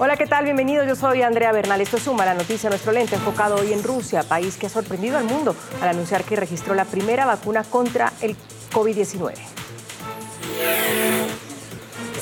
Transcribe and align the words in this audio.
Hola, 0.00 0.16
¿qué 0.16 0.28
tal? 0.28 0.44
Bienvenido. 0.44 0.84
Yo 0.84 0.94
soy 0.94 1.22
Andrea 1.22 1.50
Bernal. 1.50 1.80
Esto 1.80 1.98
suma 1.98 2.24
la 2.24 2.34
noticia 2.34 2.70
nuestro 2.70 2.92
lente 2.92 3.16
enfocado 3.16 3.56
hoy 3.56 3.72
en 3.72 3.82
Rusia, 3.82 4.22
país 4.22 4.56
que 4.56 4.66
ha 4.66 4.70
sorprendido 4.70 5.18
al 5.18 5.24
mundo 5.24 5.56
al 5.82 5.88
anunciar 5.88 6.22
que 6.22 6.36
registró 6.36 6.76
la 6.76 6.84
primera 6.84 7.26
vacuna 7.26 7.64
contra 7.64 8.12
el 8.20 8.36
COVID-19. 8.72 9.34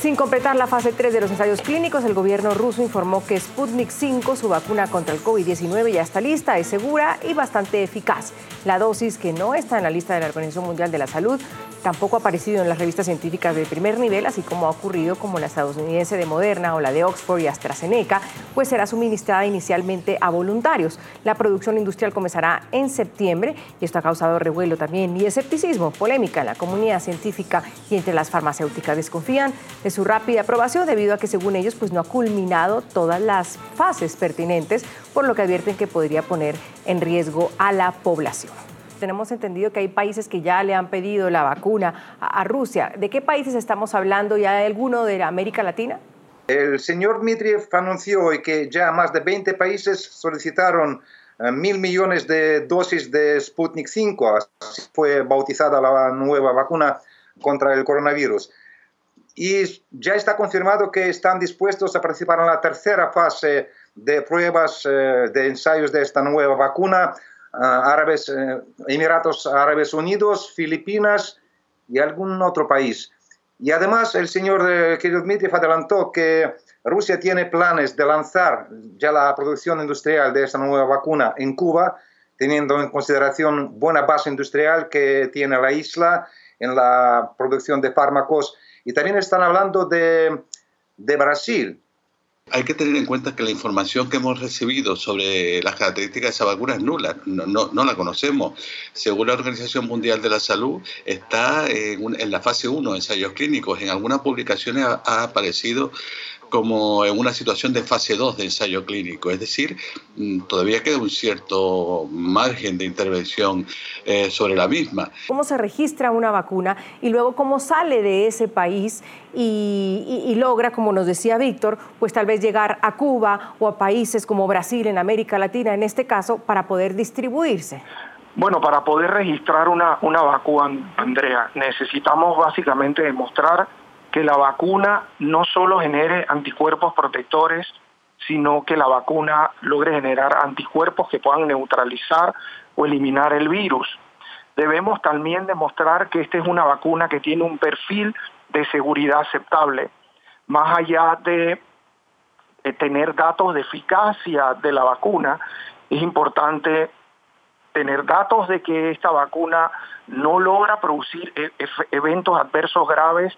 Sin 0.01 0.15
completar 0.15 0.55
la 0.55 0.65
fase 0.65 0.91
3 0.91 1.13
de 1.13 1.21
los 1.21 1.29
ensayos 1.29 1.61
clínicos, 1.61 2.03
el 2.03 2.15
gobierno 2.15 2.55
ruso 2.55 2.81
informó 2.81 3.23
que 3.23 3.39
Sputnik 3.39 3.91
5, 3.91 4.35
su 4.35 4.49
vacuna 4.49 4.87
contra 4.87 5.13
el 5.13 5.23
COVID-19, 5.23 5.91
ya 5.91 6.01
está 6.01 6.19
lista, 6.19 6.57
es 6.57 6.65
segura 6.65 7.19
y 7.27 7.35
bastante 7.35 7.83
eficaz. 7.83 8.31
La 8.65 8.79
dosis, 8.79 9.19
que 9.19 9.33
no 9.33 9.53
está 9.53 9.77
en 9.77 9.83
la 9.83 9.91
lista 9.91 10.15
de 10.15 10.21
la 10.21 10.27
Organización 10.27 10.65
Mundial 10.65 10.89
de 10.89 10.97
la 10.97 11.07
Salud, 11.07 11.39
tampoco 11.87 12.17
ha 12.17 12.19
aparecido 12.19 12.61
en 12.61 12.67
las 12.67 12.79
revistas 12.79 13.05
científicas 13.05 13.55
de 13.55 13.65
primer 13.65 13.97
nivel, 13.97 14.25
así 14.25 14.41
como 14.41 14.65
ha 14.65 14.71
ocurrido 14.71 15.15
como 15.15 15.39
la 15.39 15.45
estadounidense 15.45 16.17
de 16.17 16.25
Moderna 16.25 16.75
o 16.75 16.81
la 16.81 16.91
de 16.91 17.05
Oxford 17.05 17.39
y 17.39 17.47
AstraZeneca, 17.47 18.19
pues 18.53 18.67
será 18.67 18.85
suministrada 18.85 19.45
inicialmente 19.45 20.17
a 20.19 20.29
voluntarios. 20.29 20.99
La 21.23 21.35
producción 21.35 21.77
industrial 21.77 22.11
comenzará 22.11 22.63
en 22.73 22.89
septiembre 22.89 23.55
y 23.79 23.85
esto 23.85 23.99
ha 23.99 24.01
causado 24.01 24.37
revuelo 24.37 24.75
también 24.75 25.15
y 25.15 25.25
escepticismo, 25.25 25.91
polémica 25.91 26.41
en 26.41 26.47
la 26.47 26.55
comunidad 26.55 26.99
científica 26.99 27.63
y 27.89 27.95
entre 27.95 28.13
las 28.13 28.29
farmacéuticas. 28.29 28.97
Desconfían 28.97 29.53
de 29.81 29.89
su 29.89 30.03
rápida 30.03 30.41
aprobación 30.41 30.87
debido 30.87 31.13
a 31.13 31.17
que 31.17 31.27
según 31.27 31.55
ellos 31.55 31.75
pues 31.75 31.93
no 31.93 32.01
ha 32.01 32.03
culminado 32.03 32.81
todas 32.81 33.21
las 33.21 33.57
fases 33.75 34.17
pertinentes, 34.17 34.83
por 35.13 35.25
lo 35.25 35.35
que 35.35 35.43
advierten 35.43 35.77
que 35.77 35.87
podría 35.87 36.21
poner 36.21 36.57
en 36.85 36.99
riesgo 36.99 37.49
a 37.57 37.71
la 37.71 37.93
población 37.93 38.51
tenemos 38.97 39.31
entendido 39.31 39.71
que 39.71 39.79
hay 39.79 39.87
países 39.87 40.27
que 40.27 40.41
ya 40.41 40.63
le 40.63 40.73
han 40.73 40.89
pedido 40.89 41.29
la 41.29 41.43
vacuna 41.43 42.17
a, 42.19 42.43
Rusia. 42.43 42.93
¿De 42.97 43.09
qué 43.09 43.21
países 43.21 43.55
estamos 43.55 43.95
hablando? 43.95 44.37
¿Ya 44.37 44.57
hay 44.57 44.65
alguno 44.65 45.05
de 45.05 45.21
América 45.23 45.63
Latina? 45.63 45.99
El 46.47 46.79
señor 46.79 47.19
Dmitriev 47.19 47.67
anunció 47.71 48.23
hoy 48.25 48.41
que 48.41 48.69
ya 48.69 48.91
más 48.91 49.11
de 49.11 49.19
20 49.19 49.53
países 49.55 50.01
solicitaron 50.01 51.01
eh, 51.39 51.51
mil 51.51 51.77
millones 51.77 52.25
de 52.27 52.61
dosis 52.61 53.11
de 53.11 53.39
Sputnik 53.39 53.87
5, 53.87 54.37
así 54.37 54.81
fue 54.93 55.21
bautizada 55.21 55.81
la 55.81 56.11
nueva 56.11 56.53
vacuna 56.53 56.99
contra 57.41 57.73
el 57.73 57.83
coronavirus. 57.83 58.49
Y 59.35 59.83
ya 59.91 60.15
está 60.15 60.35
confirmado 60.35 60.91
que 60.91 61.09
están 61.09 61.37
dispuestos 61.37 61.95
a 61.95 62.01
participar 62.01 62.39
en 62.39 62.47
la 62.47 62.59
tercera 62.59 63.11
fase 63.11 63.69
de 63.93 64.23
pruebas 64.23 64.81
eh, 64.85 65.29
de 65.31 65.47
ensayos 65.47 65.91
de 65.91 66.01
esta 66.01 66.23
nueva 66.23 66.55
vacuna 66.55 67.13
Árabes, 67.59 68.29
eh, 68.29 68.61
Emiratos 68.87 69.47
Árabes 69.47 69.93
Unidos, 69.93 70.53
Filipinas 70.55 71.39
y 71.87 71.99
algún 71.99 72.41
otro 72.41 72.67
país. 72.67 73.11
Y 73.59 73.71
además 73.71 74.13
el 74.15 74.27
señor 74.27 74.69
eh, 74.69 74.97
Dmitriev 74.97 75.55
adelantó 75.55 76.11
que 76.11 76.53
Rusia 76.83 77.19
tiene 77.19 77.45
planes 77.45 77.95
de 77.95 78.05
lanzar 78.05 78.67
ya 78.97 79.11
la 79.11 79.33
producción 79.35 79.81
industrial 79.81 80.33
de 80.33 80.43
esta 80.43 80.59
nueva 80.59 80.85
vacuna 80.85 81.33
en 81.37 81.55
Cuba, 81.55 81.97
teniendo 82.37 82.79
en 82.79 82.89
consideración 82.89 83.79
buena 83.79 84.03
base 84.03 84.29
industrial 84.29 84.89
que 84.89 85.29
tiene 85.33 85.59
la 85.59 85.71
isla 85.71 86.27
en 86.59 86.75
la 86.75 87.31
producción 87.37 87.81
de 87.81 87.91
fármacos. 87.91 88.55
Y 88.85 88.93
también 88.93 89.17
están 89.17 89.41
hablando 89.41 89.85
de, 89.85 90.43
de 90.97 91.17
Brasil, 91.17 91.81
hay 92.51 92.63
que 92.63 92.73
tener 92.73 92.95
en 92.95 93.05
cuenta 93.05 93.35
que 93.35 93.43
la 93.43 93.51
información 93.51 94.09
que 94.09 94.17
hemos 94.17 94.39
recibido 94.39 94.95
sobre 94.95 95.61
las 95.61 95.75
características 95.75 96.29
de 96.29 96.35
esa 96.35 96.45
vacuna 96.45 96.75
es 96.75 96.81
nula, 96.81 97.17
no, 97.25 97.45
no, 97.45 97.85
la 97.85 97.95
conocemos. 97.95 98.59
Según 98.93 99.27
la 99.27 99.33
Organización 99.33 99.85
Mundial 99.85 100.21
de 100.21 100.29
la 100.29 100.39
Salud, 100.39 100.81
está 101.05 101.67
en, 101.69 102.19
en 102.19 102.31
la 102.31 102.39
fase 102.39 102.67
1 102.67 102.91
de 102.91 102.97
ensayos 102.97 103.33
clínicos. 103.33 103.81
En 103.81 103.89
algunas 103.89 104.19
publicaciones 104.19 104.85
ha 104.85 105.23
aparecido 105.23 105.91
como 106.49 107.05
en 107.05 107.17
una 107.17 107.31
situación 107.31 107.73
de 107.73 107.83
fase 107.83 108.15
2 108.15 108.37
de 108.37 108.45
ensayo 108.45 108.85
clínico, 108.85 109.29
es 109.29 109.39
decir, 109.39 109.77
mm, 110.15 110.41
todavía 110.41 110.83
queda 110.83 110.97
un 110.97 111.09
cierto 111.09 112.07
margen 112.11 112.77
de 112.77 112.85
intervención 112.85 113.65
eh, 114.05 114.29
sobre 114.29 114.55
la 114.55 114.67
misma. 114.67 115.09
¿Cómo 115.27 115.43
se 115.43 115.57
registra 115.57 116.11
una 116.11 116.31
vacuna 116.31 116.77
y 117.01 117.09
luego 117.09 117.35
cómo 117.35 117.59
sale 117.59 118.01
de 118.01 118.27
ese 118.27 118.47
país 118.47 119.03
y, 119.33 120.33
logra, 120.37 120.71
como 120.71 120.91
nos 120.91 121.05
decía 121.05 121.37
Víctor, 121.37 121.77
pues 121.99 122.13
tal 122.13 122.25
vez 122.25 122.41
llegar 122.41 122.79
a 122.81 122.95
Cuba 122.95 123.55
o 123.59 123.67
a 123.67 123.77
países 123.77 124.25
como 124.25 124.47
Brasil, 124.47 124.87
en 124.87 124.97
América 124.97 125.37
Latina, 125.37 125.73
en 125.73 125.83
este 125.83 126.05
caso, 126.05 126.37
para 126.37 126.67
poder 126.67 126.95
distribuirse? 126.95 127.81
Bueno, 128.35 128.61
para 128.61 128.83
poder 128.83 129.09
registrar 129.09 129.67
una, 129.67 129.97
una 130.01 130.21
vacuna, 130.21 130.93
Andrea, 130.95 131.49
necesitamos 131.55 132.37
básicamente 132.37 133.01
demostrar 133.01 133.67
que 134.17 134.23
la 134.23 134.35
vacuna 134.35 135.03
no 135.19 135.45
solo 135.45 135.79
genere 135.79 136.25
anticuerpos 136.27 136.91
protectores, 136.95 137.71
sino 138.25 138.63
que 138.63 138.75
la 138.75 138.87
vacuna 138.87 139.51
logre 139.61 139.91
generar 139.91 140.39
anticuerpos 140.43 141.07
que 141.09 141.19
puedan 141.19 141.47
neutralizar 141.47 142.33
o 142.75 142.87
eliminar 142.87 143.31
el 143.33 143.47
virus. 143.47 143.87
Debemos 144.55 144.99
también 145.03 145.45
demostrar 145.45 146.09
que 146.09 146.21
esta 146.21 146.39
es 146.39 146.47
una 146.47 146.63
vacuna 146.63 147.07
que 147.07 147.19
tiene 147.19 147.43
un 147.43 147.59
perfil 147.59 148.15
de 148.49 148.65
seguridad 148.71 149.19
aceptable, 149.19 149.91
más 150.47 150.79
allá 150.79 151.19
de, 151.23 151.61
tener 152.79 153.13
datos 153.13 153.53
de 153.53 153.61
eficacia 153.61 154.55
de 154.55 154.71
la 154.71 154.83
vacuna, 154.83 155.39
es 155.91 156.01
importante 156.01 156.89
tener 157.71 158.03
datos 158.03 158.47
de 158.47 158.63
que 158.63 158.89
esta 158.89 159.11
vacuna 159.11 159.69
no 160.07 160.39
logra 160.39 160.81
producir 160.81 161.31
e, 161.35 161.51
eventos 161.91 162.35
adversos 162.35 162.87
graves 162.87 163.37